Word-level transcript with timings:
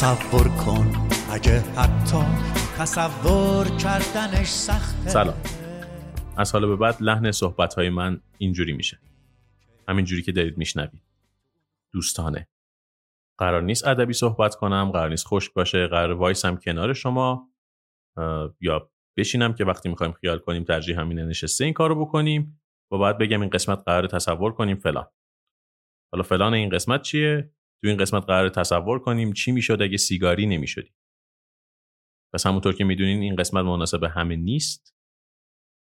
تصور 0.00 0.48
کن 0.48 1.08
اگه 1.30 1.60
حتی 1.60 2.24
تصور 2.78 3.76
کردنش 3.76 4.48
سخته. 4.48 5.10
سلام. 5.10 5.34
از 6.36 6.52
حالا 6.52 6.66
به 6.66 6.76
بعد 6.76 6.96
لحن 7.00 7.30
صحبت 7.30 7.74
های 7.74 7.90
من 7.90 8.20
اینجوری 8.38 8.72
میشه. 8.72 8.98
همینجوری 9.88 10.22
که 10.22 10.32
دارید 10.32 10.58
میشنوید. 10.58 11.02
دوستانه 11.92 12.48
قرار 13.38 13.62
نیست 13.62 13.86
ادبی 13.86 14.12
صحبت 14.12 14.54
کنم 14.54 14.90
قرار 14.90 15.10
نیست 15.10 15.26
خشک 15.26 15.54
باشه 15.54 15.86
قرار 15.86 16.12
وایسم 16.12 16.56
کنار 16.56 16.92
شما. 16.92 17.48
یا 18.60 18.90
بشینم 19.16 19.52
که 19.52 19.64
وقتی 19.64 19.88
می‌خوایم 19.88 20.12
خیال 20.12 20.38
کنیم 20.38 20.64
ترجیح 20.64 21.00
همینه 21.00 21.24
نشسته 21.24 21.64
این 21.64 21.74
کارو 21.74 22.04
بکنیم. 22.04 22.60
و 22.92 22.98
بعد 22.98 23.18
بگم 23.18 23.40
این 23.40 23.50
قسمت 23.50 23.82
قرار 23.86 24.06
تصور 24.06 24.52
کنیم 24.52 24.76
فلان. 24.76 25.06
حالا 26.12 26.22
فلان 26.22 26.54
این 26.54 26.68
قسمت 26.68 27.02
چیه؟ 27.02 27.50
تو 27.82 27.88
این 27.88 27.96
قسمت 27.96 28.24
قرار 28.24 28.48
تصور 28.48 28.98
کنیم 28.98 29.32
چی 29.32 29.52
می‌شد 29.52 29.82
اگه 29.82 29.96
سیگاری 29.96 30.46
نمی‌شدیم. 30.46 30.94
پس 32.34 32.46
همونطور 32.46 32.74
که 32.74 32.84
می‌دونین 32.84 33.20
این 33.20 33.36
قسمت 33.36 33.64
مناسب 33.64 34.04
همه 34.04 34.36
نیست 34.36 34.94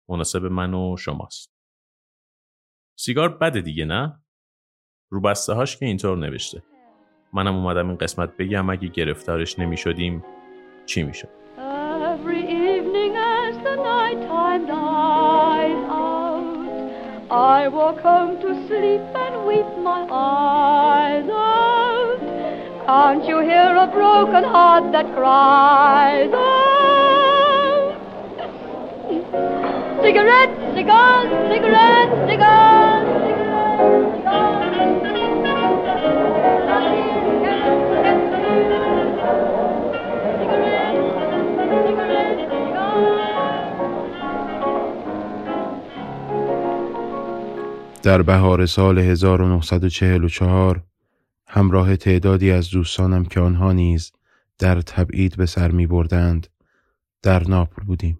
مناسب 0.10 0.46
من 0.46 0.74
و 0.74 0.98
شماست. 0.98 1.56
سیگار 3.00 3.38
بده 3.38 3.62
دیگه 3.62 3.86
نه؟ 3.86 4.24
رو 5.12 5.22
بسته 5.22 5.54
هاش 5.54 5.78
که 5.78 5.86
اینطور 5.86 6.18
نوشته. 6.18 6.64
منم 7.34 7.56
اومدم 7.56 7.88
این 7.88 7.98
قسمت 7.98 8.38
بگم 8.38 8.70
اگه 8.70 8.88
گرفتارش 8.88 9.60
نمی 9.60 9.78
شدیم 9.78 10.24
چی 10.86 11.04
می 11.04 11.14
شد 11.14 11.46
I. 20.12 20.95
Can't 22.86 23.26
you 23.26 23.40
hear 23.40 23.76
a 23.76 23.88
broken 23.88 24.44
heart 24.44 24.92
that 24.92 25.08
cries 25.16 26.32
out? 26.32 27.96
Cigarette, 30.04 30.54
cigars, 30.76 31.30
cigarette, 31.52 32.30
cigars, 32.30 32.76
در 48.04 48.22
بهار 48.22 48.66
سال 48.66 48.98
1944 48.98 50.95
همراه 51.56 51.96
تعدادی 51.96 52.52
از 52.52 52.70
دوستانم 52.70 53.26
که 53.26 53.40
آنها 53.40 53.72
نیز 53.72 54.12
در 54.60 54.82
تبعید 54.82 55.38
به 55.38 55.46
سر 55.46 55.72
می 55.72 55.88
بردند 55.88 56.48
در 57.22 57.48
ناپل 57.48 57.84
بودیم. 57.84 58.20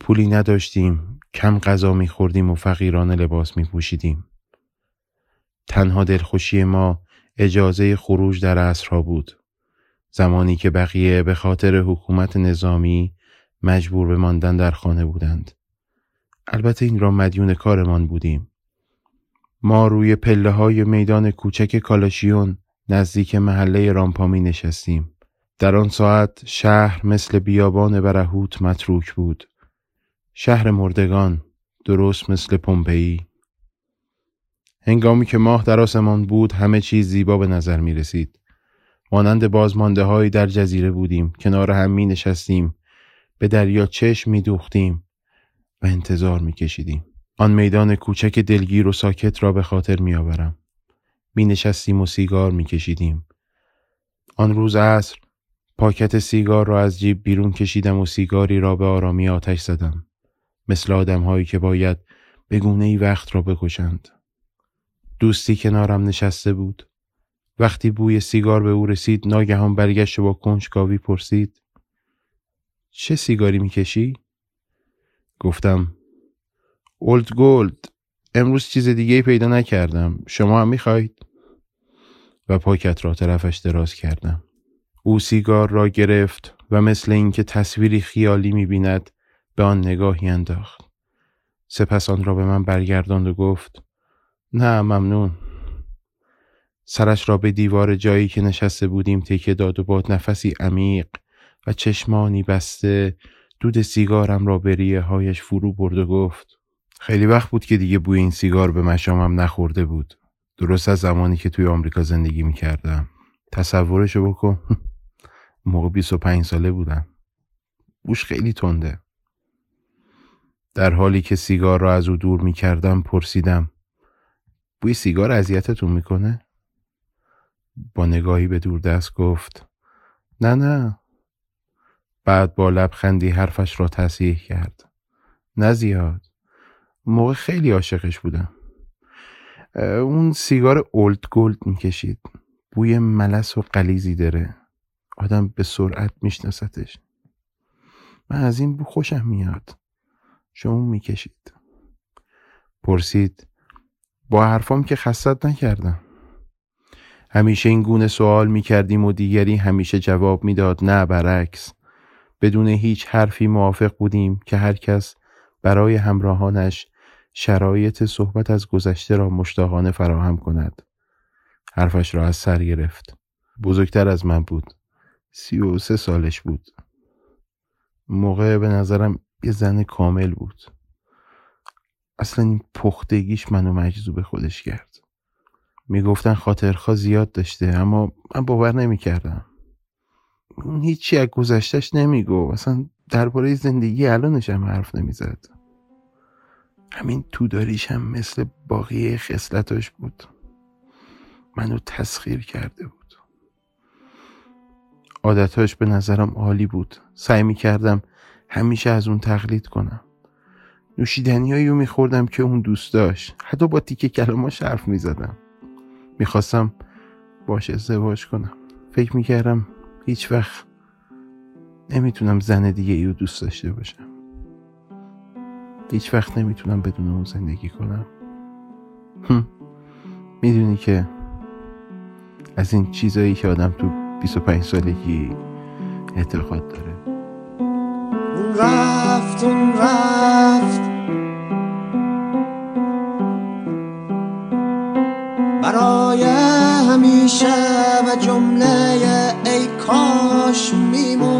پولی 0.00 0.26
نداشتیم 0.26 1.20
کم 1.34 1.58
غذا 1.58 1.94
می 1.94 2.08
خوردیم 2.08 2.50
و 2.50 2.54
فقیرانه 2.54 3.16
لباس 3.16 3.56
می 3.56 3.64
پوشیدیم. 3.64 4.24
تنها 5.68 6.04
دلخوشی 6.04 6.64
ما 6.64 7.02
اجازه 7.36 7.96
خروج 7.96 8.42
در 8.42 8.58
عصرها 8.58 9.02
بود. 9.02 9.38
زمانی 10.10 10.56
که 10.56 10.70
بقیه 10.70 11.22
به 11.22 11.34
خاطر 11.34 11.76
حکومت 11.76 12.36
نظامی 12.36 13.14
مجبور 13.62 14.06
به 14.08 14.16
ماندن 14.16 14.56
در 14.56 14.70
خانه 14.70 15.04
بودند. 15.04 15.50
البته 16.48 16.84
این 16.84 16.98
را 16.98 17.10
مدیون 17.10 17.54
کارمان 17.54 18.06
بودیم. 18.06 18.49
ما 19.62 19.86
روی 19.86 20.16
پله 20.16 20.50
های 20.50 20.84
میدان 20.84 21.30
کوچک 21.30 21.76
کالاشیون 21.76 22.58
نزدیک 22.88 23.34
محله 23.34 23.92
رامپامی 23.92 24.40
نشستیم. 24.40 25.12
در 25.58 25.76
آن 25.76 25.88
ساعت 25.88 26.42
شهر 26.46 27.06
مثل 27.06 27.38
بیابان 27.38 28.00
برهوت 28.00 28.62
متروک 28.62 29.12
بود. 29.12 29.48
شهر 30.34 30.70
مردگان 30.70 31.42
درست 31.84 32.30
مثل 32.30 32.56
پومپئی 32.56 33.26
هنگامی 34.82 35.26
که 35.26 35.38
ماه 35.38 35.64
در 35.64 35.80
آسمان 35.80 36.24
بود 36.24 36.52
همه 36.52 36.80
چیز 36.80 37.08
زیبا 37.08 37.38
به 37.38 37.46
نظر 37.46 37.80
می 37.80 37.94
رسید. 37.94 38.38
مانند 39.12 39.48
بازمانده 39.48 40.02
هایی 40.02 40.30
در 40.30 40.46
جزیره 40.46 40.90
بودیم 40.90 41.32
کنار 41.40 41.70
هم 41.70 41.90
می 41.90 42.06
نشستیم 42.06 42.74
به 43.38 43.48
دریا 43.48 43.86
چشم 43.86 44.30
می 44.30 44.42
دوختیم 44.42 45.04
و 45.82 45.86
انتظار 45.86 46.40
می 46.40 46.52
کشیدیم. 46.52 47.04
آن 47.40 47.52
میدان 47.52 47.96
کوچک 47.96 48.38
دلگیر 48.38 48.88
و 48.88 48.92
ساکت 48.92 49.42
را 49.42 49.52
به 49.52 49.62
خاطر 49.62 50.00
می 50.00 50.14
آورم. 50.14 50.58
می 51.34 51.44
نشستیم 51.44 52.00
و 52.00 52.06
سیگار 52.06 52.50
می 52.50 52.64
کشیدیم. 52.64 53.26
آن 54.36 54.54
روز 54.54 54.76
عصر 54.76 55.16
پاکت 55.78 56.18
سیگار 56.18 56.66
را 56.66 56.80
از 56.80 57.00
جیب 57.00 57.22
بیرون 57.22 57.52
کشیدم 57.52 57.98
و 57.98 58.06
سیگاری 58.06 58.60
را 58.60 58.76
به 58.76 58.84
آرامی 58.84 59.28
آتش 59.28 59.60
زدم. 59.60 60.06
مثل 60.68 60.92
آدم 60.92 61.22
هایی 61.22 61.44
که 61.44 61.58
باید 61.58 61.98
به 62.48 62.58
گونه 62.58 62.84
ای 62.84 62.96
وقت 62.96 63.34
را 63.34 63.42
بکشند. 63.42 64.08
دوستی 65.20 65.56
کنارم 65.56 66.04
نشسته 66.04 66.52
بود. 66.52 66.88
وقتی 67.58 67.90
بوی 67.90 68.20
سیگار 68.20 68.62
به 68.62 68.70
او 68.70 68.86
رسید 68.86 69.28
ناگهان 69.28 69.74
برگشت 69.74 70.18
و 70.18 70.22
با 70.22 70.32
کنجکاوی 70.32 70.98
پرسید 70.98 71.62
چه 72.90 73.16
سیگاری 73.16 73.58
می‌کشی؟ 73.58 74.12
گفتم 75.38 75.96
اولد 77.02 77.34
گولد 77.34 77.84
امروز 78.34 78.64
چیز 78.64 78.88
دیگه 78.88 79.22
پیدا 79.22 79.48
نکردم. 79.48 80.18
شما 80.26 80.60
هم 80.60 80.68
می‌خواهید؟ 80.68 81.18
و 82.48 82.58
پاکت 82.58 83.04
را 83.04 83.14
طرفش 83.14 83.56
دراز 83.56 83.94
کردم. 83.94 84.42
او 85.02 85.18
سیگار 85.18 85.70
را 85.70 85.88
گرفت 85.88 86.54
و 86.70 86.82
مثل 86.82 87.12
اینکه 87.12 87.42
تصویری 87.42 88.00
خیالی 88.00 88.52
می‌بیند 88.52 89.10
به 89.54 89.62
آن 89.62 89.78
نگاهی 89.78 90.28
انداخت. 90.28 90.80
سپس 91.68 92.10
آن 92.10 92.24
را 92.24 92.34
به 92.34 92.44
من 92.44 92.64
برگرداند 92.64 93.26
و 93.26 93.34
گفت 93.34 93.82
نه 94.52 94.82
ممنون. 94.82 95.30
سرش 96.84 97.28
را 97.28 97.36
به 97.36 97.52
دیوار 97.52 97.96
جایی 97.96 98.28
که 98.28 98.40
نشسته 98.40 98.88
بودیم 98.88 99.20
تکه 99.20 99.54
داد 99.54 99.78
و 99.78 99.84
باد 99.84 100.12
نفسی 100.12 100.54
عمیق 100.60 101.06
و 101.66 101.72
چشمانی 101.72 102.42
بسته 102.42 103.16
دود 103.60 103.82
سیگارم 103.82 104.46
را 104.46 104.58
به 104.58 104.74
ریه 104.74 105.00
هایش 105.00 105.42
فرو 105.42 105.72
برد 105.72 105.98
و 105.98 106.06
گفت 106.06 106.59
خیلی 107.02 107.26
وقت 107.26 107.50
بود 107.50 107.64
که 107.64 107.76
دیگه 107.76 107.98
بوی 107.98 108.18
این 108.18 108.30
سیگار 108.30 108.72
به 108.72 108.82
مشامم 108.82 109.40
نخورده 109.40 109.84
بود. 109.84 110.18
درست 110.56 110.88
از 110.88 110.98
زمانی 110.98 111.36
که 111.36 111.50
توی 111.50 111.66
آمریکا 111.66 112.02
زندگی 112.02 112.42
می 112.42 112.52
کردم 112.52 113.08
تصورشو 113.52 114.28
بکن. 114.28 114.62
موقع 115.64 115.88
25 115.88 116.44
ساله 116.44 116.72
بودم. 116.72 117.06
بوش 118.04 118.24
خیلی 118.24 118.52
تنده. 118.52 119.00
در 120.74 120.94
حالی 120.94 121.22
که 121.22 121.36
سیگار 121.36 121.80
را 121.80 121.94
از 121.94 122.08
او 122.08 122.16
دور 122.16 122.40
می 122.40 122.52
کردم 122.52 123.02
پرسیدم 123.02 123.70
بوی 124.80 124.94
سیگار 124.94 125.32
اذیتتون 125.32 125.92
می‌کنه؟ 125.92 126.46
با 127.94 128.06
نگاهی 128.06 128.46
به 128.46 128.58
دور 128.58 128.80
دست 128.80 129.14
گفت 129.14 129.66
نه 130.40 130.54
نه. 130.54 130.98
بعد 132.24 132.54
با 132.54 132.70
لبخندی 132.70 133.28
حرفش 133.28 133.80
را 133.80 133.88
تصحیح 133.88 134.38
کرد. 134.38 134.88
نه 135.56 135.72
زیاد. 135.72 136.29
موقع 137.10 137.32
خیلی 137.32 137.70
عاشقش 137.70 138.18
بودم. 138.18 138.48
اون 139.76 140.32
سیگار 140.32 140.84
اولد 140.92 141.28
گولد 141.30 141.66
می‌کشید. 141.66 142.18
بوی 142.72 142.98
ملس 142.98 143.58
و 143.58 143.64
قلیزی 143.72 144.14
داره. 144.14 144.56
آدم 145.16 145.48
به 145.48 145.62
سرعت 145.62 146.12
میشناستش. 146.22 146.98
من 148.30 148.44
از 148.44 148.60
این 148.60 148.76
بو 148.76 148.84
خوشم 148.84 149.28
میاد. 149.28 149.78
شما 150.54 150.84
می‌کشید. 150.84 151.52
پرسید 152.82 153.46
با 154.30 154.46
حرفام 154.46 154.84
که 154.84 154.96
خستت 154.96 155.46
نکردم. 155.46 156.00
همیشه 157.30 157.68
این 157.68 157.82
گونه 157.82 158.08
سوال 158.08 158.48
می 158.48 158.62
کردیم 158.62 159.04
و 159.04 159.12
دیگری 159.12 159.56
همیشه 159.56 159.98
جواب 159.98 160.44
می‌داد 160.44 160.84
نه 160.84 161.06
برعکس. 161.06 161.72
بدون 162.40 162.68
هیچ 162.68 163.06
حرفی 163.06 163.46
موافق 163.46 163.96
بودیم 163.98 164.40
که 164.46 164.56
هر 164.56 164.72
کس 164.72 165.14
برای 165.62 165.96
همراهانش 165.96 166.86
شرایط 167.32 168.04
صحبت 168.04 168.50
از 168.50 168.66
گذشته 168.66 169.16
را 169.16 169.30
مشتاقانه 169.30 169.90
فراهم 169.90 170.36
کند. 170.36 170.82
حرفش 171.72 172.14
را 172.14 172.26
از 172.26 172.36
سر 172.36 172.64
گرفت. 172.64 173.16
بزرگتر 173.62 174.08
از 174.08 174.26
من 174.26 174.42
بود. 174.42 174.74
سی 175.32 175.60
و 175.60 175.78
سه 175.78 175.96
سالش 175.96 176.40
بود. 176.40 176.66
موقع 178.08 178.58
به 178.58 178.68
نظرم 178.68 179.18
یه 179.42 179.52
زن 179.52 179.82
کامل 179.82 180.34
بود. 180.34 180.62
اصلا 182.18 182.44
این 182.44 182.60
پختگیش 182.74 183.52
منو 183.52 183.72
مجذوب 183.72 184.22
خودش 184.22 184.62
کرد. 184.62 184.96
می‌گفتن 185.88 186.34
خاطرخوا 186.34 186.94
زیاد 186.94 187.32
داشته 187.32 187.66
اما 187.66 188.12
من 188.34 188.44
باور 188.44 188.74
نمی‌کردم. 188.74 189.46
هیچی 190.82 191.16
از 191.16 191.26
گذشتش 191.26 191.94
نمیگو 191.94 192.50
اصلا 192.52 192.86
درباره 193.10 193.54
زندگی 193.54 194.06
الانش 194.06 194.50
هم 194.50 194.64
حرف 194.64 194.94
نمی‌زد. 194.94 195.59
همین 196.92 197.24
تو 197.32 197.48
داریش 197.48 197.90
هم 197.90 198.10
مثل 198.10 198.44
باقی 198.68 199.16
خصلتاش 199.16 199.90
بود. 199.90 200.22
منو 201.56 201.78
تسخیر 201.86 202.46
کرده 202.46 202.86
بود. 202.86 203.14
عادتاش 205.22 205.76
به 205.76 205.86
نظرم 205.86 206.30
عالی 206.30 206.66
بود. 206.66 206.96
سعی 207.14 207.42
می 207.42 207.54
کردم 207.54 208.02
همیشه 208.48 208.90
از 208.90 209.08
اون 209.08 209.18
تقلید 209.18 209.66
کنم. 209.66 210.00
نوشیدنی 210.98 211.68
رو 211.68 211.74
میخوردم 211.74 212.26
که 212.26 212.42
اون 212.42 212.60
دوست 212.60 212.92
داشت. 212.92 213.36
حتی 213.44 213.68
با 213.68 213.80
تیکه 213.80 214.08
کلماش 214.08 214.62
حرف 214.62 214.88
می‌زدم. 214.88 215.36
می‌خواستم 216.18 216.74
باش 217.46 217.70
ازدواج 217.70 218.26
کنم. 218.26 218.52
فکر 218.92 219.16
می‌کردم 219.16 219.66
هیچ 220.06 220.32
وقت 220.32 220.64
نمی‌تونم 221.90 222.40
زن 222.40 222.70
دیگه 222.70 222.94
ایو 222.94 223.12
دوست 223.12 223.42
داشته 223.42 223.72
باشم. 223.72 224.09
هیچ 225.90 226.14
وقت 226.14 226.38
نمی‌تونم 226.38 226.82
بدون 226.82 227.08
اون 227.08 227.24
زندگی 227.24 227.68
کنم. 227.68 228.06
می‌دونی 230.42 230.76
که 230.76 231.06
از 232.56 232.74
این 232.74 232.90
چیزایی 232.90 233.34
که 233.34 233.48
آدم 233.48 233.74
تو 233.78 233.90
25 234.20 234.62
سالگی 234.62 235.30
اعتقاد 236.16 236.68
داره. 236.68 236.96
اون 238.36 238.54
رفت 238.58 239.44
اون 239.44 239.72
رفت. 239.72 240.80
برای 245.62 246.24
همیشه 246.90 247.54
و 248.06 248.16
جمله 248.20 248.90
ای 249.44 249.66
کاش 249.86 250.74
میموند 250.74 251.39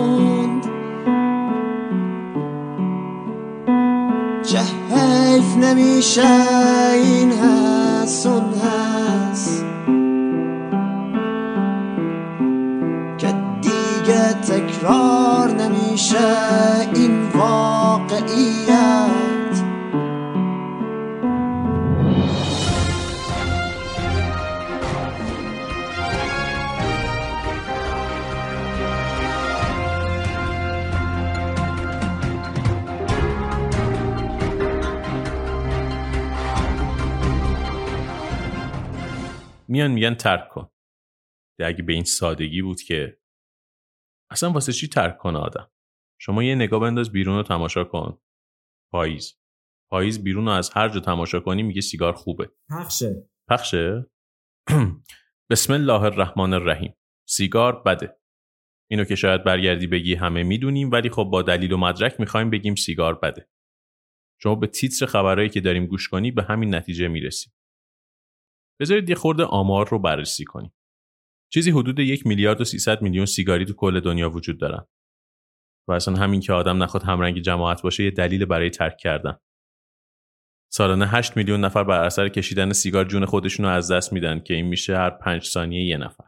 حیف 5.70 5.78
نمیشه 5.78 6.30
این 6.94 7.32
هست 7.32 8.26
اون 8.26 8.54
هست. 8.54 9.64
که 13.18 13.34
دیگه 13.60 14.32
تکرار 14.32 15.50
نمیشه 15.50 16.18
این 16.94 17.22
واقعیت. 17.34 18.79
میان 39.70 39.90
میگن 39.90 40.14
ترک 40.14 40.48
کن. 40.48 40.70
اگه 41.58 41.82
به 41.82 41.92
این 41.92 42.04
سادگی 42.04 42.62
بود 42.62 42.82
که 42.82 43.20
اصلا 44.30 44.52
واسه 44.52 44.72
چی 44.72 44.88
ترک 44.88 45.18
کنه 45.18 45.38
آدم؟ 45.38 45.70
شما 46.20 46.42
یه 46.42 46.54
نگاه 46.54 46.80
بنداز 46.80 47.12
بیرون 47.12 47.36
رو 47.36 47.42
تماشا 47.42 47.84
کن. 47.84 48.20
پاییز. 48.92 49.38
پاییز 49.90 50.24
بیرون 50.24 50.44
رو 50.44 50.50
از 50.50 50.70
هر 50.70 50.88
جا 50.88 51.00
تماشا 51.00 51.40
کنی 51.40 51.62
میگه 51.62 51.80
سیگار 51.80 52.12
خوبه. 52.12 52.50
پخشه. 52.70 53.28
پخشه؟ 53.48 54.06
بسم 55.50 55.72
الله 55.72 56.02
الرحمن 56.02 56.52
الرحیم. 56.52 56.96
سیگار 57.28 57.82
بده. 57.82 58.16
اینو 58.90 59.04
که 59.04 59.14
شاید 59.14 59.44
برگردی 59.44 59.86
بگی 59.86 60.14
همه 60.14 60.42
می‌دونیم 60.42 60.90
ولی 60.90 61.10
خب 61.10 61.24
با 61.24 61.42
دلیل 61.42 61.72
و 61.72 61.76
مدرک 61.76 62.20
می‌خوایم 62.20 62.50
بگیم 62.50 62.74
سیگار 62.74 63.14
بده. 63.14 63.48
شما 64.42 64.54
به 64.54 64.66
تیتر 64.66 65.06
خبرهایی 65.06 65.48
که 65.48 65.60
داریم 65.60 65.86
گوش 65.86 66.08
کنی 66.08 66.30
به 66.30 66.42
همین 66.42 66.74
نتیجه 66.74 67.08
می‌رسیم. 67.08 67.52
بذارید 68.80 69.08
یه 69.08 69.14
خورده 69.14 69.44
آمار 69.44 69.88
رو 69.88 69.98
بررسی 69.98 70.44
کنیم. 70.44 70.72
چیزی 71.52 71.70
حدود 71.70 71.98
یک 71.98 72.26
میلیارد 72.26 72.60
و 72.60 72.64
300 72.64 73.02
میلیون 73.02 73.26
سیگاری 73.26 73.64
تو 73.64 73.74
کل 73.74 74.00
دنیا 74.00 74.30
وجود 74.30 74.60
دارن. 74.60 74.86
و 75.88 75.92
اصلا 75.92 76.14
همین 76.14 76.40
که 76.40 76.52
آدم 76.52 76.82
نخواد 76.82 77.02
همرنگ 77.02 77.38
جماعت 77.38 77.82
باشه 77.82 78.04
یه 78.04 78.10
دلیل 78.10 78.44
برای 78.44 78.70
ترک 78.70 78.96
کردن. 78.96 79.38
سالانه 80.72 81.06
8 81.06 81.36
میلیون 81.36 81.60
نفر 81.60 81.84
بر 81.84 82.04
اثر 82.04 82.28
کشیدن 82.28 82.72
سیگار 82.72 83.04
جون 83.04 83.24
خودشون 83.24 83.66
رو 83.66 83.72
از 83.72 83.90
دست 83.90 84.12
میدن 84.12 84.40
که 84.40 84.54
این 84.54 84.66
میشه 84.66 84.96
هر 84.96 85.10
5 85.10 85.44
ثانیه 85.44 85.84
یه 85.84 85.96
نفر. 85.96 86.24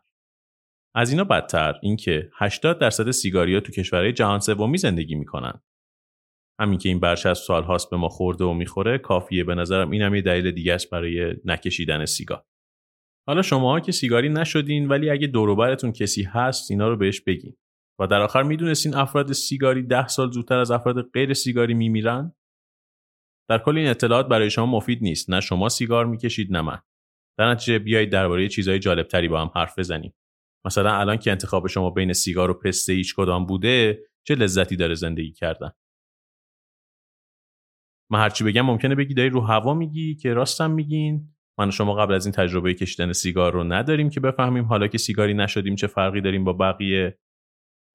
از 0.94 1.10
اینا 1.10 1.24
بدتر 1.24 1.78
اینکه 1.82 2.30
80 2.34 2.78
درصد 2.78 3.10
سیگاریا 3.10 3.60
تو 3.60 3.72
کشورهای 3.72 4.12
جهان 4.12 4.40
سومی 4.40 4.78
زندگی 4.78 5.14
می‌کنن. 5.14 5.62
همین 6.62 6.78
که 6.78 6.88
این 6.88 7.00
برچه 7.00 7.28
از 7.28 7.38
سال 7.38 7.62
هاست 7.62 7.90
به 7.90 7.96
ما 7.96 8.08
خورده 8.08 8.44
و 8.44 8.54
می‌خوره 8.54 8.98
کافیه. 8.98 9.44
به 9.44 9.54
نظرم 9.54 9.90
این 9.90 10.02
هم 10.02 10.14
یه 10.14 10.22
دلیل 10.22 10.50
دیگه 10.50 10.74
است 10.74 10.90
برای 10.90 11.34
نکشیدن 11.44 12.04
سیگار. 12.04 12.44
حالا 13.28 13.42
شما 13.42 13.80
که 13.80 13.92
سیگاری 13.92 14.28
نشدین 14.28 14.88
ولی 14.88 15.10
اگه 15.10 15.26
دوروبرتون 15.26 15.92
کسی 15.92 16.22
هست 16.22 16.70
اینا 16.70 16.88
رو 16.88 16.96
بهش 16.96 17.20
بگین. 17.20 17.56
و 18.00 18.06
در 18.06 18.20
آخر 18.20 18.42
می‌دونستین 18.42 18.94
افراد 18.94 19.32
سیگاری 19.32 19.82
ده 19.82 20.08
سال 20.08 20.30
زودتر 20.30 20.58
از 20.58 20.70
افراد 20.70 21.10
غیر 21.10 21.34
سیگاری 21.34 21.74
میمیرن؟ 21.74 22.34
در 23.48 23.58
کل 23.58 23.78
این 23.78 23.88
اطلاعات 23.88 24.28
برای 24.28 24.50
شما 24.50 24.66
مفید 24.66 25.02
نیست. 25.02 25.30
نه 25.30 25.40
شما 25.40 25.68
سیگار 25.68 26.06
می‌کشید 26.06 26.52
نه 26.52 26.60
من. 26.60 26.78
در 27.38 27.50
نتیجه 27.50 27.78
بیایید 27.78 28.10
درباره 28.10 28.48
چیزهای 28.48 28.78
جالبتری 28.78 29.28
با 29.28 29.40
هم 29.40 29.50
حرف 29.54 29.78
بزنیم. 29.78 30.14
مثلا 30.66 30.94
الان 30.94 31.16
که 31.16 31.30
انتخاب 31.30 31.66
شما 31.66 31.90
بین 31.90 32.12
سیگار 32.12 32.50
و 32.50 32.54
پسته 32.54 32.92
هیچ 32.92 33.14
کدام 33.14 33.46
بوده 33.46 34.02
چه 34.26 34.34
لذتی 34.34 34.76
داره 34.76 34.94
زندگی 34.94 35.32
کردن؟ 35.32 35.70
من 38.12 38.18
هرچی 38.18 38.44
بگم 38.44 38.62
ممکنه 38.62 38.94
بگی 38.94 39.14
داری 39.14 39.28
رو 39.28 39.40
هوا 39.40 39.74
میگی 39.74 40.14
که 40.14 40.34
راستم 40.34 40.70
میگین. 40.70 41.28
من 41.58 41.68
و 41.68 41.70
شما 41.70 41.94
قبل 41.94 42.14
از 42.14 42.26
این 42.26 42.32
تجربه 42.32 42.74
کشیدن 42.74 43.12
سیگار 43.12 43.52
رو 43.52 43.64
نداریم 43.64 44.10
که 44.10 44.20
بفهمیم 44.20 44.64
حالا 44.64 44.86
که 44.86 44.98
سیگاری 44.98 45.34
نشدیم 45.34 45.74
چه 45.74 45.86
فرقی 45.86 46.20
داریم 46.20 46.44
با 46.44 46.52
بقیه. 46.52 47.18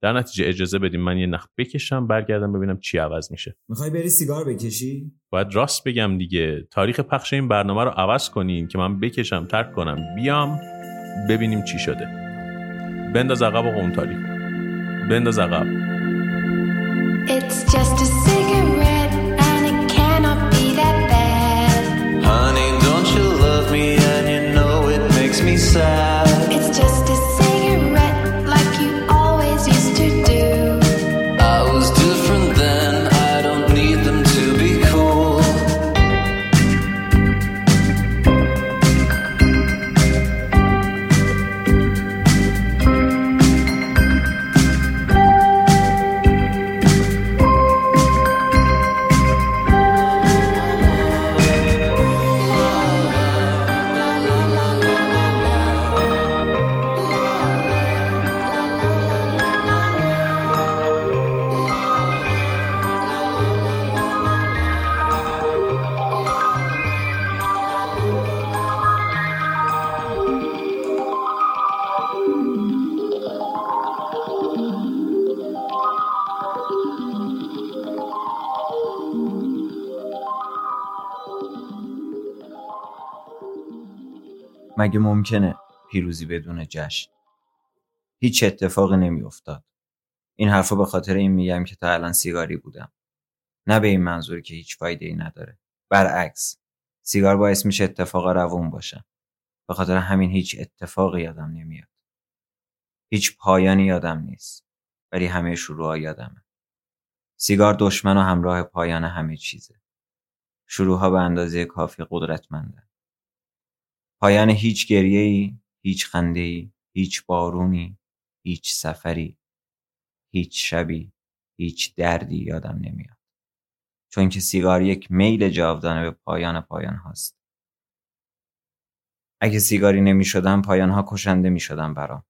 در 0.02 0.14
نتیجه 0.14 0.48
اجازه 0.48 0.80
بدیم 0.80 1.02
من 1.02 1.18
یه 1.18 1.26
نخ 1.26 1.48
بکشم 1.58 2.08
برگردم 2.08 2.54
ببینم 2.54 2.80
چی 2.80 2.98
عوض 2.98 3.32
میشه. 3.32 3.56
می‌خوای 3.70 3.90
بری 3.90 4.10
سیگار 4.10 4.46
بکشی؟ 4.46 5.12
باید 5.30 5.56
راست 5.56 5.88
بگم 5.88 6.18
دیگه. 6.18 6.68
تاریخ 6.72 7.00
پخش 7.00 7.34
این 7.34 7.48
برنامه 7.48 7.84
رو 7.84 7.90
عوض 7.90 8.30
کنین 8.30 8.68
که 8.68 8.78
من 8.78 9.00
بکشم 9.00 9.46
ترک 9.46 9.74
کنم. 9.74 10.16
بیام 10.16 10.60
ببینیم 11.30 11.64
چی 11.64 11.80
شده. 11.80 12.06
بنداز 13.16 13.42
عقب 13.42 13.66
و 13.66 13.68
اون 13.68 13.92
تاریخ. 13.92 14.18
بنداز 15.10 15.40
عقب. 15.40 15.66
It's 17.28 17.74
just 17.74 18.02
a 18.02 18.08
cigarette. 18.26 18.97
Sad? 25.78 26.07
مگه 84.80 85.00
ممکنه 85.00 85.56
پیروزی 85.92 86.26
بدون 86.26 86.66
جشن؟ 86.70 87.12
هیچ 88.20 88.44
اتفاقی 88.44 88.98
نمیافتاد. 88.98 89.64
این 90.36 90.50
حرفا 90.50 90.76
به 90.76 90.86
خاطر 90.86 91.16
این 91.16 91.32
میگم 91.32 91.64
که 91.64 91.76
تا 91.76 91.94
الان 91.94 92.14
سیگاری 92.14 92.58
بودم. 92.58 92.92
نه 93.68 93.80
به 93.80 93.88
این 93.88 94.04
منظوری 94.04 94.42
که 94.42 94.54
هیچ 94.54 94.78
فایده 94.78 95.06
ای 95.06 95.16
نداره. 95.16 95.60
برعکس 95.90 96.60
سیگار 97.02 97.38
باعث 97.38 97.66
میشه 97.66 97.84
اتفاقا 97.84 98.32
روون 98.32 98.70
باشه. 98.70 99.06
به 99.68 99.74
خاطر 99.74 99.98
همین 99.98 100.32
هیچ 100.32 100.56
اتفاقی 100.60 101.22
یادم 101.22 101.52
نمیاد. 101.52 101.88
هیچ 103.10 103.38
پایانی 103.38 103.86
یادم 103.86 104.20
نیست. 104.20 104.66
ولی 105.12 105.26
همه 105.26 105.56
شروعها 105.56 105.98
یادمه. 105.98 106.44
سیگار 107.36 107.76
دشمن 107.80 108.18
و 108.18 108.22
همراه 108.22 108.64
پایان 108.64 109.04
همه 109.04 109.38
چیزه. 109.38 109.82
شروعها 110.68 111.10
به 111.10 111.20
اندازه 111.20 111.66
کافی 111.66 112.06
قدرتمندن 112.10 112.87
پایان 114.22 114.50
هیچ 114.50 114.88
گریه‌ای، 114.88 115.58
هیچ 115.82 116.06
خنده‌ای، 116.06 116.72
هیچ 116.94 117.26
بارونی، 117.26 117.98
هیچ 118.46 118.74
سفری، 118.74 119.38
هیچ 120.34 120.70
شبی 120.70 121.12
هیچ 121.60 121.96
دردی 121.96 122.38
یادم 122.38 122.80
نمیاد. 122.82 123.18
چون 124.10 124.30
که 124.30 124.40
سیگار 124.40 124.82
یک 124.82 125.12
میل 125.12 125.50
جاودانه 125.50 126.04
به 126.04 126.12
پایان 126.12 126.62
پایان 126.62 126.96
هاست. 126.96 127.38
اگه 129.42 129.60
سیگاری 129.60 130.02
نمی 130.02 130.26
شدم 130.26 130.62
پایان 130.62 130.90
ها 130.90 131.06
کشنده 131.08 131.50
می 131.50 131.60
شدم 131.60 131.94
برام. 131.94 132.24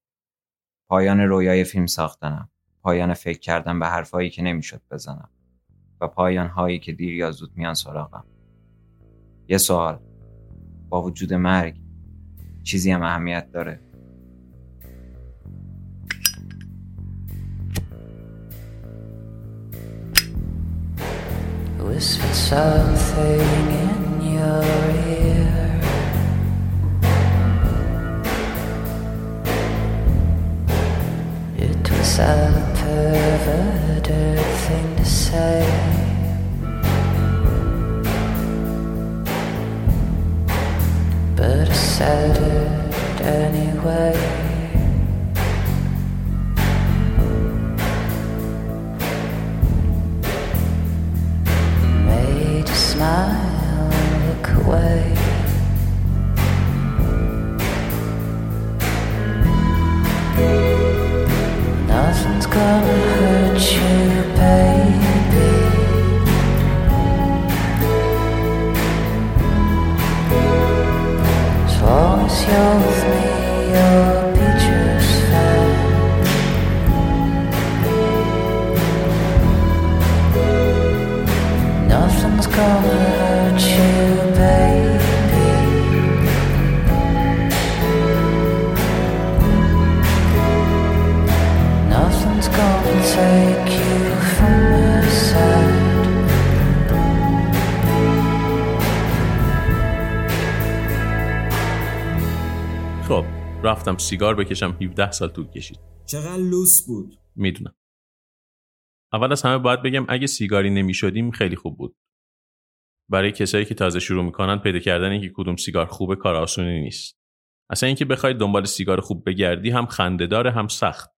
پایان 0.90 1.20
رویای 1.20 1.64
فیلم 1.64 1.86
ساختنم. 1.86 2.50
پایان 2.82 3.14
فکر 3.14 3.38
کردن 3.38 3.80
به 3.80 3.86
حرفایی 3.86 4.30
که 4.30 4.42
نمی‌شد 4.42 4.82
بزنم. 4.90 5.30
و 6.00 6.08
پایان 6.08 6.48
هایی 6.48 6.78
که 6.78 6.92
دیر 6.92 7.14
یا 7.14 7.30
زود 7.30 7.56
میان 7.56 7.74
سراغم. 7.74 8.26
یه 9.48 9.58
سوال. 9.58 10.07
با 10.88 11.02
وجود 11.02 11.34
مرگ 11.34 11.76
چیزی 12.62 12.90
هم 12.90 13.02
اهمیت 13.02 13.50
داره 13.52 13.80
whispered 21.98 22.34
something 22.34 23.40
in 23.84 24.32
your 24.36 24.62
ear. 25.16 25.80
It 31.58 31.90
was 31.90 32.18
a 32.20 32.72
perverted 32.78 34.38
thing 34.64 34.96
to 34.96 35.04
say. 35.04 35.97
Said 41.98 42.36
it 42.36 43.20
anyway. 43.26 44.47
سیگار 103.98 104.34
بکشم 104.34 104.78
17 104.82 105.10
سال 105.10 105.28
طول 105.28 105.50
کشید. 105.50 105.78
چقدر 106.06 106.36
لوس 106.36 106.86
بود. 106.86 107.18
می‌دونم. 107.36 107.74
اول 109.12 109.32
از 109.32 109.42
همه 109.42 109.58
باید 109.58 109.82
بگم 109.82 110.06
اگه 110.08 110.26
سیگاری 110.26 110.70
نمی‌شدیم 110.70 111.30
خیلی 111.30 111.56
خوب 111.56 111.78
بود. 111.78 111.96
برای 113.10 113.32
کسایی 113.32 113.64
که 113.64 113.74
تازه 113.74 114.00
شروع 114.00 114.24
می‌کنن 114.24 114.58
پیدا 114.58 114.78
کردن 114.78 115.10
اینکه 115.10 115.32
کدوم 115.34 115.56
سیگار 115.56 115.86
خوبه 115.86 116.16
کار 116.16 116.34
آسونی 116.34 116.80
نیست. 116.80 117.18
اصلا 117.70 117.86
اینکه 117.86 118.04
بخوای 118.04 118.34
دنبال 118.34 118.64
سیگار 118.64 119.00
خوب 119.00 119.22
بگردی 119.26 119.70
هم 119.70 119.86
خندهدار 119.86 120.46
هم 120.46 120.68
سخت. 120.68 121.10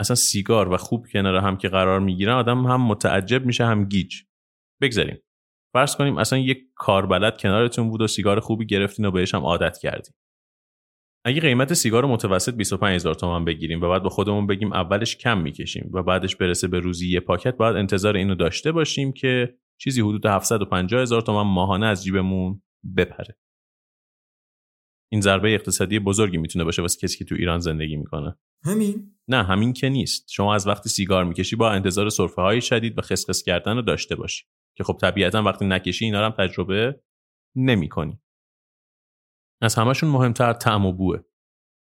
اصلا 0.00 0.16
سیگار 0.16 0.72
و 0.72 0.76
خوب 0.76 1.06
کنار 1.12 1.36
هم 1.36 1.56
که 1.56 1.68
قرار 1.68 2.00
می‌گیرن 2.00 2.32
آدم 2.32 2.66
هم 2.66 2.86
متعجب 2.86 3.46
میشه 3.46 3.66
هم 3.66 3.84
گیج. 3.84 4.14
بگذاریم. 4.82 5.22
فرض 5.74 5.96
کنیم 5.96 6.18
اصلا 6.18 6.38
یک 6.38 6.58
کاربلد 6.74 7.40
کنارتون 7.40 7.90
بود 7.90 8.00
و 8.00 8.06
سیگار 8.06 8.40
خوبی 8.40 8.66
گرفتین 8.66 9.04
و 9.04 9.10
بهش 9.10 9.34
هم 9.34 9.42
عادت 9.42 9.78
کردین. 9.78 10.14
اگه 11.24 11.40
قیمت 11.40 11.74
سیگار 11.74 12.06
متوسط 12.06 12.54
25 12.54 12.94
هزار 12.94 13.14
تومن 13.14 13.44
بگیریم 13.44 13.80
و 13.80 13.88
بعد 13.88 14.02
با 14.02 14.08
خودمون 14.08 14.46
بگیم 14.46 14.72
اولش 14.72 15.16
کم 15.16 15.38
می‌کشیم 15.38 15.90
و 15.92 16.02
بعدش 16.02 16.36
برسه 16.36 16.68
به 16.68 16.78
روزی 16.78 17.08
یه 17.08 17.20
پاکت 17.20 17.56
باید 17.56 17.76
انتظار 17.76 18.16
اینو 18.16 18.34
داشته 18.34 18.72
باشیم 18.72 19.12
که 19.12 19.54
چیزی 19.80 20.00
حدود 20.00 20.26
750 20.26 21.02
هزار 21.02 21.22
تومن 21.22 21.50
ماهانه 21.50 21.86
از 21.86 22.04
جیبمون 22.04 22.62
بپره. 22.96 23.38
این 25.12 25.20
ضربه 25.20 25.54
اقتصادی 25.54 25.98
بزرگی 25.98 26.36
می‌تونه 26.36 26.64
باشه 26.64 26.82
واسه 26.82 27.00
کسی 27.00 27.18
که 27.18 27.24
تو 27.24 27.34
ایران 27.34 27.58
زندگی 27.58 27.96
می‌کنه. 27.96 28.36
همین؟ 28.64 29.12
نه 29.28 29.42
همین 29.42 29.72
که 29.72 29.88
نیست. 29.88 30.30
شما 30.30 30.54
از 30.54 30.66
وقتی 30.66 30.88
سیگار 30.88 31.24
می‌کشی 31.24 31.56
با 31.56 31.70
انتظار 31.70 32.08
سرفه 32.08 32.42
های 32.42 32.60
شدید 32.60 32.98
و 32.98 33.02
خسخس 33.02 33.42
کردن 33.42 33.76
رو 33.76 33.82
داشته 33.82 34.16
باشی 34.16 34.44
که 34.76 34.84
خب 34.84 34.98
طبیعتا 35.00 35.42
وقتی 35.42 35.66
نکشی 35.66 36.04
اینا 36.04 36.20
رو 36.20 36.26
هم 36.26 36.46
تجربه 36.46 37.00
نمی‌کنی. 37.56 38.20
از 39.60 39.74
همشون 39.74 40.10
مهمتر 40.10 40.52
طعم 40.52 40.86
و 40.86 40.92
بوه. 40.92 41.18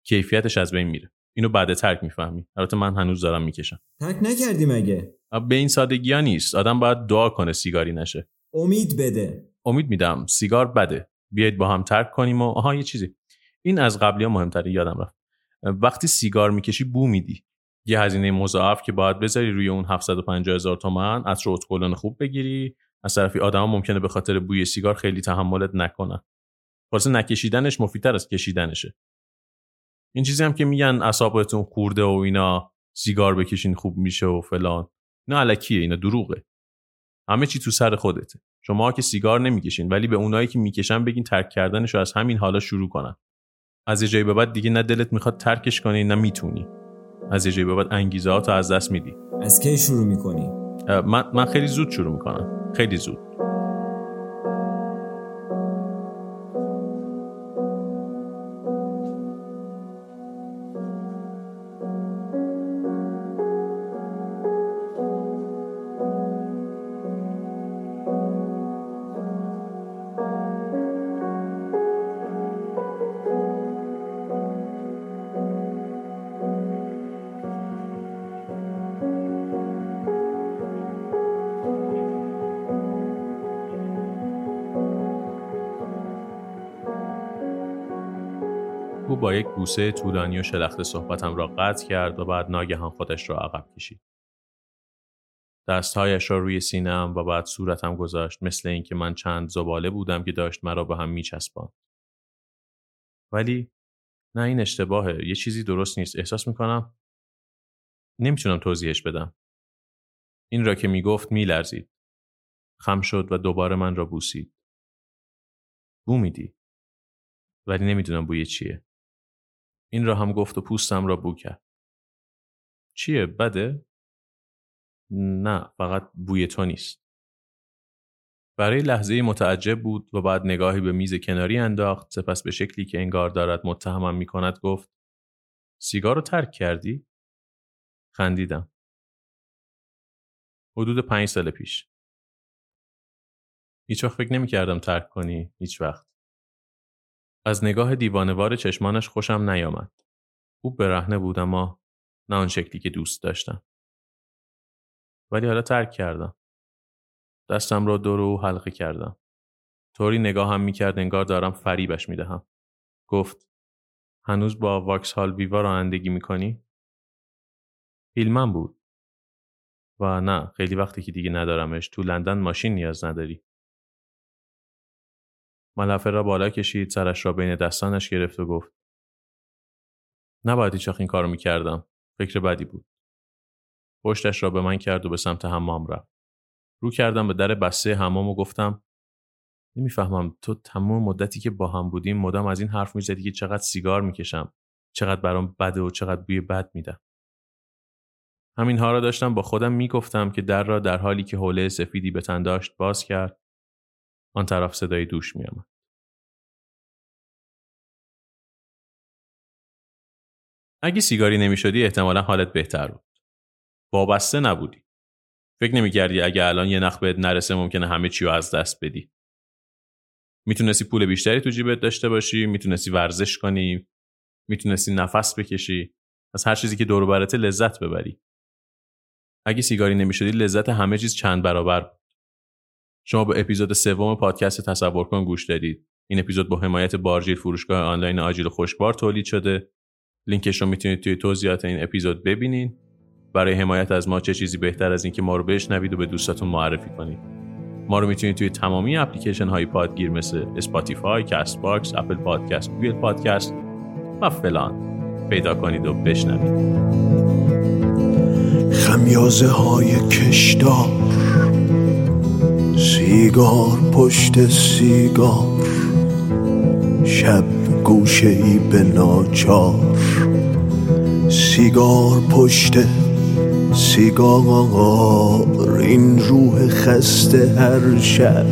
کیفیتش 0.03 0.57
از 0.57 0.71
بین 0.71 0.87
میره. 0.87 1.11
اینو 1.33 1.49
بعد 1.49 1.73
ترک 1.73 2.03
می‌فهمی. 2.03 2.47
البته 2.55 2.77
من 2.77 2.95
هنوز 2.95 3.21
دارم 3.21 3.41
می‌کشم. 3.41 3.79
ترک 3.99 4.17
نکردی 4.21 4.65
مگه؟ 4.65 5.13
به 5.49 5.55
این 5.55 5.67
سادگی 5.67 6.13
ها 6.13 6.21
نیست. 6.21 6.55
آدم 6.55 6.79
باید 6.79 6.97
دعا 6.97 7.29
کنه 7.29 7.53
سیگاری 7.53 7.93
نشه. 7.93 8.29
امید 8.53 8.97
بده. 8.97 9.49
امید 9.65 9.89
میدم. 9.89 10.25
سیگار 10.25 10.67
بده. 10.67 11.09
بیایید 11.31 11.57
با 11.57 11.67
هم 11.67 11.83
ترک 11.83 12.11
کنیم 12.11 12.41
و 12.41 12.49
آها 12.49 12.75
یه 12.75 12.83
چیزی. 12.83 13.15
این 13.61 13.79
از 13.79 13.99
قبلی 13.99 14.23
ها 14.23 14.29
مهمتره. 14.29 14.71
یادم 14.71 15.01
رفت. 15.01 15.15
وقتی 15.63 16.07
سیگار 16.07 16.51
می‌کشی 16.51 16.83
بو 16.83 17.07
میدی. 17.07 17.43
یه 17.85 18.01
هزینه 18.01 18.31
مضاعف 18.31 18.81
که 18.81 18.91
باید 18.91 19.19
بذاری 19.19 19.51
روی 19.51 19.67
اون 19.67 19.85
750 19.85 20.55
هزار 20.55 20.77
تومن 20.77 21.23
عطر 21.23 21.49
اتکلون 21.49 21.93
خوب 21.93 22.17
بگیری. 22.19 22.75
از 23.03 23.15
طرفی 23.15 23.39
آدما 23.39 23.67
ممکنه 23.67 23.99
به 23.99 24.07
خاطر 24.07 24.39
بوی 24.39 24.65
سیگار 24.65 24.93
خیلی 24.93 25.21
تحملت 25.21 25.69
نکنن. 25.73 26.19
واسه 26.91 27.09
نکشیدنش 27.09 27.81
مفیدتر 27.81 28.15
از 28.15 28.27
کشیدنشه. 28.27 28.95
این 30.15 30.23
چیزی 30.23 30.43
هم 30.43 30.53
که 30.53 30.65
میگن 30.65 31.01
اعصابتون 31.01 31.63
خورده 31.63 32.03
و 32.03 32.09
اینا 32.09 32.71
سیگار 32.97 33.35
بکشین 33.35 33.73
خوب 33.73 33.97
میشه 33.97 34.25
و 34.25 34.41
فلان. 34.41 34.87
اینا 35.27 35.39
علکیه 35.39 35.81
اینا 35.81 35.95
دروغه. 35.95 36.43
همه 37.29 37.45
چی 37.45 37.59
تو 37.59 37.71
سر 37.71 37.95
خودته. 37.95 38.39
شما 38.61 38.91
که 38.91 39.01
سیگار 39.01 39.39
نمی‌کشین 39.39 39.89
ولی 39.89 40.07
به 40.07 40.15
اونایی 40.15 40.47
که 40.47 40.59
می‌کشن 40.59 41.05
بگین 41.05 41.23
ترک 41.23 41.49
کردنشو 41.49 41.97
از 41.97 42.13
همین 42.13 42.37
حالا 42.37 42.59
شروع 42.59 42.89
کنن. 42.89 43.15
از 43.87 44.01
یه 44.01 44.07
جایی 44.07 44.23
به 44.23 44.33
بعد 44.33 44.53
دیگه 44.53 44.69
نه 44.69 44.83
دلت 44.83 45.13
می‌خواد 45.13 45.37
ترکش 45.37 45.81
کنی 45.81 46.03
نه 46.03 46.15
می‌تونی. 46.15 46.67
از 47.31 47.45
یه 47.45 47.51
جایی 47.51 47.65
به 47.65 47.75
بعد 47.75 47.87
انگیزه 47.93 48.31
ها 48.31 48.39
از 48.39 48.71
دست 48.71 48.91
میدی. 48.91 49.15
از 49.41 49.59
کی 49.59 49.77
شروع 49.77 50.05
می‌کنی؟ 50.05 50.47
من, 51.05 51.31
من 51.33 51.45
خیلی 51.45 51.67
زود 51.67 51.89
شروع 51.89 52.13
می‌کنم. 52.13 52.73
خیلی 52.75 52.97
زود. 52.97 53.17
با 89.21 89.33
یک 89.33 89.47
بوسه 89.55 89.91
طولانی 89.91 90.39
و 90.39 90.43
شلخته 90.43 90.83
صحبتم 90.83 91.35
را 91.35 91.47
قطع 91.47 91.87
کرد 91.87 92.19
و 92.19 92.25
بعد 92.25 92.49
ناگهان 92.49 92.89
خودش 92.89 93.29
را 93.29 93.37
عقب 93.37 93.73
کشید. 93.75 94.01
دستهایش 95.69 96.31
را 96.31 96.39
روی 96.39 96.59
سینم 96.59 97.13
و 97.17 97.23
بعد 97.23 97.45
صورتم 97.45 97.95
گذاشت 97.95 98.43
مثل 98.43 98.69
اینکه 98.69 98.95
من 98.95 99.13
چند 99.13 99.49
زباله 99.49 99.89
بودم 99.89 100.23
که 100.23 100.31
داشت 100.31 100.63
مرا 100.63 100.83
به 100.83 100.97
هم 100.97 101.09
میچسباند. 101.09 101.73
ولی 103.33 103.71
نه 104.35 104.41
این 104.41 104.59
اشتباهه 104.59 105.27
یه 105.27 105.35
چیزی 105.35 105.63
درست 105.63 105.99
نیست 105.99 106.19
احساس 106.19 106.47
می‌کنم 106.47 106.97
نمی‌تونم 108.19 108.57
توضیحش 108.57 109.01
بدم. 109.01 109.35
این 110.51 110.65
را 110.65 110.75
که 110.75 110.87
می‌گفت 110.87 111.31
میلرزید. 111.31 111.89
خم 112.81 113.01
شد 113.01 113.27
و 113.31 113.37
دوباره 113.37 113.75
من 113.75 113.95
را 113.95 114.05
بوسید. 114.05 114.53
بو 116.07 116.17
میدی. 116.17 116.55
ولی 117.67 117.85
نمی‌دونم 117.85 118.25
بوی 118.25 118.45
چیه. 118.45 118.85
این 119.93 120.05
را 120.05 120.15
هم 120.15 120.33
گفت 120.33 120.57
و 120.57 120.61
پوستم 120.61 121.07
را 121.07 121.15
بو 121.15 121.35
کرد. 121.35 121.63
چیه 122.97 123.25
بده؟ 123.25 123.85
نه 125.11 125.71
فقط 125.77 126.11
بوی 126.13 126.47
تو 126.47 126.65
نیست. 126.65 127.01
برای 128.57 128.79
لحظه 128.81 129.21
متعجب 129.21 129.81
بود 129.81 130.09
و 130.13 130.21
بعد 130.21 130.41
نگاهی 130.45 130.81
به 130.81 130.91
میز 130.91 131.13
کناری 131.13 131.57
انداخت 131.57 132.11
سپس 132.11 132.43
به 132.43 132.51
شکلی 132.51 132.85
که 132.85 132.99
انگار 132.99 133.29
دارد 133.29 133.61
متهمم 133.63 134.15
می 134.15 134.25
کند 134.25 134.59
گفت 134.59 134.91
سیگار 135.81 136.15
رو 136.15 136.21
ترک 136.21 136.51
کردی؟ 136.51 137.05
خندیدم. 138.15 138.71
حدود 140.77 141.05
پنج 141.05 141.27
سال 141.27 141.51
پیش. 141.51 141.89
هیچ 143.89 144.03
وقت 144.03 144.17
فکر 144.17 144.33
نمی 144.33 144.47
کردم 144.47 144.79
ترک 144.79 145.09
کنی 145.09 145.53
هیچ 145.57 145.81
وقت. 145.81 146.10
از 147.45 147.63
نگاه 147.63 147.95
دیوانوار 147.95 148.55
چشمانش 148.55 149.09
خوشم 149.09 149.49
نیامد. 149.49 149.91
خوب 150.61 150.77
برهنه 150.77 151.17
بود 151.17 151.39
اما 151.39 151.81
نه 152.29 152.35
آن 152.35 152.47
شکلی 152.47 152.79
که 152.79 152.89
دوست 152.89 153.23
داشتم. 153.23 153.63
ولی 155.31 155.47
حالا 155.47 155.61
ترک 155.61 155.91
کردم. 155.91 156.35
دستم 157.49 157.87
را 157.87 157.97
دور 157.97 158.21
او 158.21 158.41
حلقه 158.41 158.71
کردم. 158.71 159.17
طوری 159.95 160.19
نگاهم 160.19 160.61
می‌کرد 160.61 160.99
انگار 160.99 161.25
دارم 161.25 161.51
فریبش 161.51 162.09
می‌دهم. 162.09 162.45
گفت 163.07 163.49
هنوز 164.25 164.59
با 164.59 164.81
واکس 164.81 165.13
هال 165.13 165.33
ویوا 165.33 165.61
رانندگی 165.61 166.09
می‌کنی؟ 166.09 166.63
فیلمم 168.13 168.53
بود. 168.53 168.81
و 169.99 170.21
نه 170.21 170.47
خیلی 170.47 170.75
وقتی 170.75 171.01
که 171.01 171.11
دیگه 171.11 171.29
ندارمش 171.29 171.89
تو 171.89 172.01
لندن 172.01 172.39
ماشین 172.39 172.75
نیاز 172.75 173.03
نداری. 173.03 173.43
ملافه 175.77 176.09
را 176.09 176.23
بالا 176.23 176.49
کشید 176.49 176.89
سرش 176.89 177.25
را 177.25 177.33
بین 177.33 177.55
دستانش 177.55 178.09
گرفت 178.09 178.39
و 178.39 178.45
گفت 178.45 178.73
نباید 180.45 180.73
هیچ 180.73 180.89
این 180.89 181.07
کارو 181.07 181.27
می‌کردم. 181.27 181.87
فکر 182.19 182.39
بدی 182.39 182.65
بود. 182.65 182.85
پشتش 184.05 184.43
را 184.43 184.49
به 184.49 184.61
من 184.61 184.77
کرد 184.77 185.05
و 185.05 185.09
به 185.09 185.17
سمت 185.17 185.45
حمام 185.45 185.87
رفت. 185.87 186.11
رو 186.83 186.91
کردم 186.91 187.27
به 187.27 187.33
در 187.33 187.55
بسته 187.55 187.95
حمام 187.95 188.29
و 188.29 188.35
گفتم 188.35 188.83
نمی‌فهمم 189.77 190.37
تو 190.41 190.55
تمام 190.55 191.03
مدتی 191.03 191.39
که 191.39 191.49
با 191.49 191.67
هم 191.67 191.89
بودیم 191.89 192.17
مدام 192.17 192.47
از 192.47 192.59
این 192.59 192.69
حرف 192.69 192.95
می‌زدی 192.95 193.23
که 193.23 193.31
چقدر 193.31 193.57
سیگار 193.57 194.01
می‌کشم 194.01 194.53
چقدر 194.95 195.21
برام 195.21 195.55
بده 195.59 195.81
و 195.81 195.89
چقدر 195.89 196.21
بوی 196.21 196.41
بد 196.41 196.71
میدم 196.73 196.99
همینها 198.57 198.91
را 198.91 198.99
داشتم 198.99 199.33
با 199.33 199.41
خودم 199.41 199.71
می‌گفتم 199.71 200.31
که 200.31 200.41
در 200.41 200.63
را 200.63 200.79
در 200.79 200.97
حالی 200.97 201.23
که 201.23 201.37
حوله 201.37 201.69
سفیدی 201.69 202.11
به 202.11 202.21
تن 202.21 202.43
داشت 202.43 202.77
باز 202.77 203.03
کرد 203.03 203.40
آن 204.35 204.45
طرف 204.45 204.75
صدای 204.75 205.05
دوش 205.05 205.35
میآمد. 205.35 205.65
اگه 210.83 211.01
سیگاری 211.01 211.37
نمی‌شدی 211.37 211.83
احتمالا 211.83 212.21
حالت 212.21 212.53
بهتر 212.53 212.87
بود. 212.87 213.03
وابسته 213.93 214.39
نبودی. 214.39 214.83
فکر 215.61 215.75
نمی‌کردی 215.75 216.21
اگه 216.21 216.45
الان 216.45 216.67
یه 216.67 216.79
نخ 216.79 216.99
بهت 216.99 217.19
نرسه 217.19 217.55
ممکنه 217.55 217.87
همه 217.87 218.09
چی 218.09 218.25
رو 218.25 218.31
از 218.31 218.55
دست 218.55 218.85
بدی. 218.85 219.11
می‌تونستی 220.47 220.85
پول 220.85 221.05
بیشتری 221.05 221.41
تو 221.41 221.49
جیبت 221.49 221.79
داشته 221.79 222.09
باشی 222.09 222.45
می‌تونستی 222.45 222.91
ورزش 222.91 223.37
کنی 223.37 223.87
می‌تونستی 224.49 224.93
نفس 224.93 225.39
بکشی. 225.39 225.95
از 226.35 226.47
هر 226.47 226.55
چیزی 226.55 226.75
که 226.75 226.85
دور 226.85 227.25
لذت 227.25 227.79
ببری. 227.79 228.21
اگه 229.47 229.61
سیگاری 229.61 229.95
نمی‌شدی 229.95 230.31
لذت 230.31 230.69
همه 230.69 230.97
چیز 230.97 231.15
چند 231.15 231.43
برابر 231.43 231.81
بود. 231.81 232.00
شما 233.05 233.25
به 233.25 233.39
اپیزود 233.39 233.73
سوم 233.73 234.15
پادکست 234.15 234.69
تصور 234.69 235.03
کن 235.03 235.25
گوش 235.25 235.45
دادید. 235.45 235.85
این 236.09 236.19
اپیزود 236.19 236.49
با 236.49 236.59
حمایت 236.59 236.95
بارجیل 236.95 237.35
فروشگاه 237.35 237.81
آنلاین 237.81 238.19
آجیل 238.19 238.49
خوشبار 238.49 238.93
تولید 238.93 239.25
شده. 239.25 239.67
لینکش 240.27 240.61
رو 240.61 240.67
می‌تونید 240.67 240.99
توی 240.99 241.15
توضیحات 241.15 241.65
این 241.65 241.83
اپیزود 241.83 242.23
ببینید 242.23 242.77
برای 243.33 243.53
حمایت 243.53 243.91
از 243.91 244.09
ما 244.09 244.19
چه 244.19 244.33
چیزی 244.33 244.57
بهتر 244.57 244.91
از 244.91 245.05
اینکه 245.05 245.21
ما 245.21 245.35
رو 245.35 245.43
بشنوید 245.43 245.93
و 245.93 245.97
به 245.97 246.05
دوستاتون 246.05 246.47
معرفی 246.47 246.89
کنید. 246.97 247.19
ما 247.89 247.99
رو 247.99 248.07
می‌تونید 248.07 248.35
توی 248.35 248.49
تمامی 248.49 248.97
اپلیکیشن 248.97 249.47
های 249.47 249.65
پادگیر 249.65 250.09
مثل 250.09 250.45
Spotify، 250.57 251.23
Castbox، 251.23 251.93
Apple 251.95 252.15
Podcast، 252.15 252.71
Google 252.71 252.91
Podcast 252.91 253.53
و 254.21 254.29
فلان 254.29 254.91
پیدا 255.29 255.55
کنید 255.55 255.85
و 255.85 255.93
بشنوید. 255.93 256.81
خمیازه 258.73 259.47
های 259.47 260.09
کشدار. 260.09 261.00
سیگار 262.81 263.79
پشت 263.91 264.49
سیگار 264.49 265.67
شب 267.03 267.43
گوشه 267.83 268.27
ای 268.27 268.59
به 268.59 268.83
ناچار. 268.83 269.97
سیگار 271.29 272.21
پشت 272.29 272.77
سیگار 273.73 275.47
این 275.79 276.19
روح 276.19 276.67
خسته 276.67 277.55
هر 277.57 277.99
شب. 277.99 278.45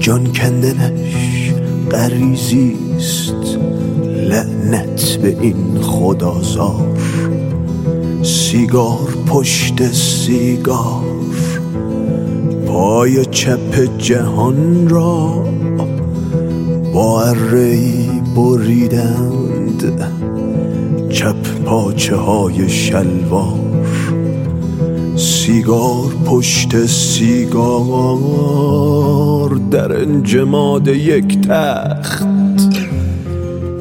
جان 0.00 0.32
کندنش 0.32 1.52
غریزیست 1.90 3.58
لعنت 4.04 5.18
به 5.22 5.36
این 5.40 5.80
خدازار. 5.82 6.96
سیگار 8.22 9.08
پشت 9.26 9.92
سیگار. 9.92 11.13
پای 12.74 13.24
چپ 13.24 13.98
جهان 13.98 14.88
را 14.88 15.44
با 16.94 17.22
ارهی 17.22 18.08
بریدند. 18.36 20.02
چپ 21.10 21.36
پاچه 21.64 22.16
های 22.16 22.68
شلوار 22.68 23.86
سیگار 25.16 26.12
پشت 26.26 26.86
سیگار 26.86 27.60
در 29.70 30.00
انجماد 30.00 30.88
یک 30.88 31.40
تخت. 31.40 32.26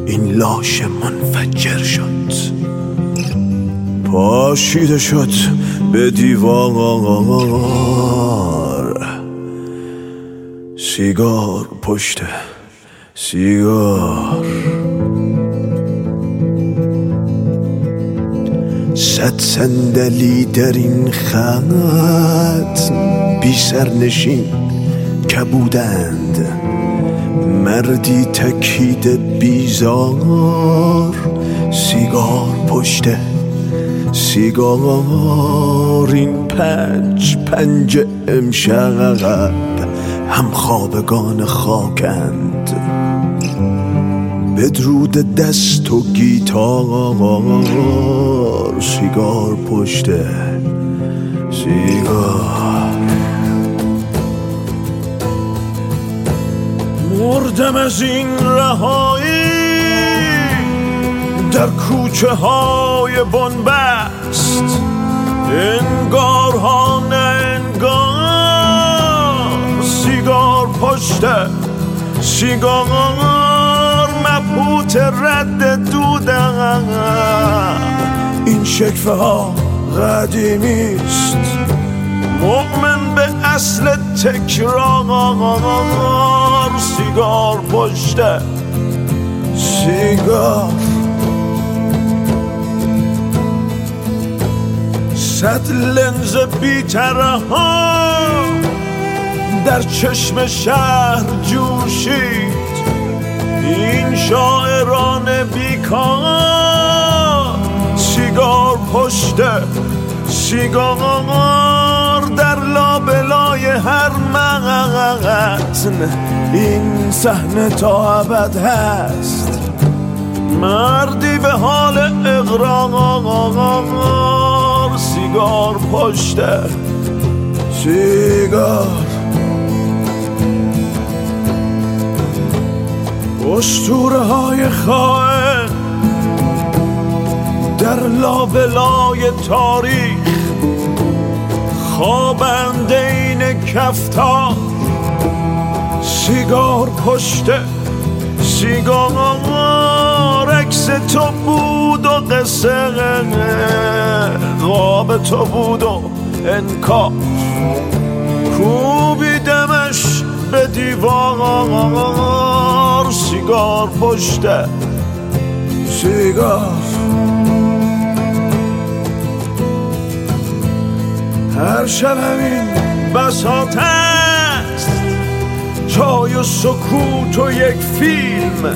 این 0.05 0.31
لاش 0.31 0.83
منفجر 1.03 1.77
شد. 1.77 2.03
پاشیده 4.05 4.97
شد 4.97 5.29
به 5.93 6.11
دیوار. 6.11 7.23
سیگار 10.95 11.67
پشت 11.81 12.21
سیگار. 13.15 14.45
صد 18.95 19.39
صندلی 19.39 20.45
در 20.45 20.71
این 20.71 21.11
خط 21.11 22.91
بی 23.41 23.53
سرنشین 23.53 24.45
کبودند. 25.35 26.45
مردی 27.65 28.25
تکید 28.25 29.39
بیزار 29.39 31.15
سیگار 31.71 32.65
پشت 32.67 33.05
سیگار. 34.11 36.09
این 36.13 36.47
پنج 36.47 37.37
پنج 37.37 38.05
امشب 38.27 39.72
هم 40.33 40.51
خوابگان 40.51 41.45
خاکند. 41.45 42.69
بدرود 44.57 45.35
دست 45.35 45.91
و 45.91 46.01
گیتار 46.01 47.23
سیگار 48.79 49.55
پشت 49.55 50.05
سیگار. 51.51 52.93
مردم 57.19 57.75
از 57.75 58.01
این 58.01 58.27
رهایی 58.39 59.23
در 61.51 61.67
کوچه 61.67 62.29
های 62.29 63.13
بنبست. 63.23 64.79
انگار 65.49 66.57
ها 66.57 67.03
نه 67.09 67.15
انگار 67.15 68.12
پشت 70.81 71.23
سیگار 72.21 72.87
مبهوت 74.25 74.95
رد 74.95 75.89
دودم 75.91 76.83
این 78.45 78.63
شکفه 78.63 79.11
ها 79.11 79.55
قدیمیست 79.99 81.37
مؤمن 82.41 83.15
به 83.15 83.27
اصل 83.43 83.95
تکرار. 84.23 85.43
سیگار 86.79 87.57
پشت 87.57 88.19
سیگار. 89.55 90.71
صد 95.15 95.71
لنز 95.71 96.37
بیتره 96.61 97.39
ها 97.49 98.62
در 99.65 99.81
چشم 99.81 100.47
شهر 100.47 101.23
جوشید. 101.43 102.53
این 103.63 104.15
شاعران 104.15 105.43
بیکار 105.43 106.93
سیگار 107.95 108.77
پشت 108.93 109.35
سیگار 110.27 112.21
در 112.37 112.59
لابلای 112.59 113.65
هر 113.65 114.11
مغزن. 114.33 116.09
این 116.53 117.11
صحنه 117.11 117.69
تا 117.69 118.19
ابد 118.19 118.55
هست. 118.55 119.59
مردی 120.61 121.39
به 121.39 121.51
حال 121.51 121.97
اقرار 122.27 123.73
سیگار 124.97 125.77
پشته 125.91 126.59
سیگار 127.83 129.12
اسطوره 133.57 134.19
های 134.19 134.69
خواهد 134.69 135.71
در 137.77 138.07
لابلای 138.07 139.31
تاریخ 139.47 140.17
خوابند 141.97 142.91
این 142.91 143.65
کفتار 143.65 144.53
سیگار 146.01 146.89
پشته 146.89 147.59
سیگار 148.41 149.11
عکس 150.51 150.85
تو 150.85 151.31
بود 151.45 152.05
و 152.05 152.09
قصه 152.09 152.91
قاب 154.61 155.23
تو 155.23 155.45
بود 155.45 155.83
و 155.83 156.01
انکار. 156.45 157.11
کوبیدمش 158.57 160.23
به 160.51 160.67
دیوار. 160.67 162.52
سیگار 163.43 163.89
پشته 164.01 164.65
سیگار. 165.89 166.71
هر 171.57 171.87
شب 171.87 172.17
همین 172.17 172.73
بساط 173.13 173.77
است 173.77 174.91
چای 175.87 176.35
و 176.35 176.43
سکوت 176.43 177.39
و 177.39 177.51
یک 177.51 177.75
فیلم. 177.99 178.75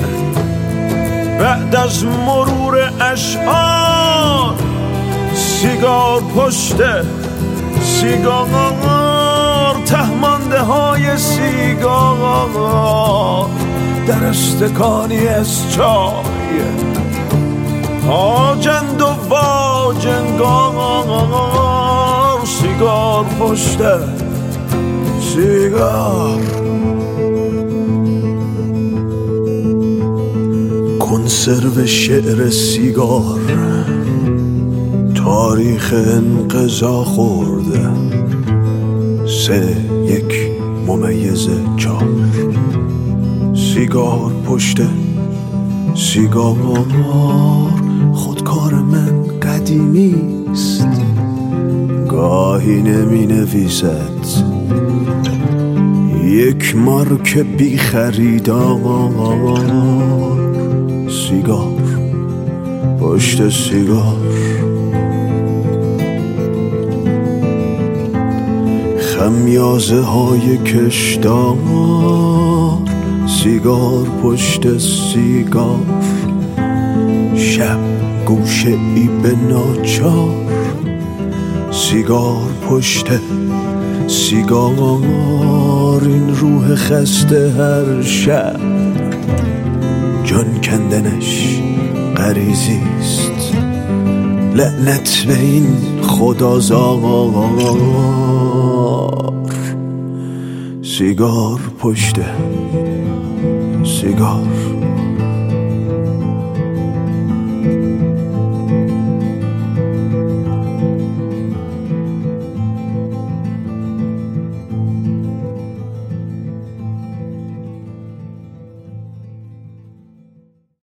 بعد 1.40 1.76
از 1.76 2.04
مرور 2.04 2.92
اشعار 3.00 4.54
سیگار 5.34 6.20
پشته 6.36 7.04
سیگار 7.82 8.46
تهمانده 9.86 10.60
های 10.60 11.16
سیگار. 11.16 12.08
در 14.08 14.24
استکانی 14.24 15.28
از 15.28 15.70
چای. 15.72 16.60
آجند 18.10 19.00
و 19.00 19.06
واجنگار 19.28 20.74
سیگار 22.44 23.24
پشته 23.24 23.98
سیگار. 25.34 26.40
کنسرو 30.98 31.86
شعر 31.86 32.50
سیگار 32.50 33.40
تاریخ 35.14 35.94
انقضا 35.96 37.04
خورده. 37.04 37.90
سه 39.26 39.76
یک 40.06 40.50
ممیز 40.86 41.48
چار. 41.76 42.04
سیگار 43.78 44.32
پشت 44.46 44.80
سیگار 45.94 46.56
خودکار 48.12 48.74
من 48.74 49.22
قدیمی 49.42 50.14
است. 50.50 50.88
گاهی 52.08 52.82
نمی 52.82 53.26
نویسد 53.26 54.26
یک 56.24 56.76
مارک 56.76 57.38
بی 57.38 57.76
خریدار 57.76 58.80
سیگار 61.08 61.82
پشت 63.00 63.48
سیگار. 63.48 64.16
خمیازه 68.98 70.00
های 70.00 70.58
کشدار 70.58 71.54
سیگار 73.48 74.06
پشت 74.22 74.78
سیگار 74.78 75.86
شب 77.36 77.78
گوشه 78.26 78.68
ای 78.68 79.08
به 79.22 79.36
ناچار. 79.48 80.52
سیگار 81.70 82.50
پشت 82.68 83.06
سیگار 84.06 86.02
این 86.02 86.36
روح 86.36 86.74
خسته 86.74 87.50
هر 87.50 88.02
شب. 88.02 88.60
جان 90.24 90.60
کندنش 90.62 91.60
غریزی 92.16 92.80
لعنت 94.54 95.24
به 95.28 95.40
این 95.40 95.66
خدازار. 96.02 97.08
سیگار 100.82 101.60
پشت 101.78 102.16
سیگار. 104.00 104.77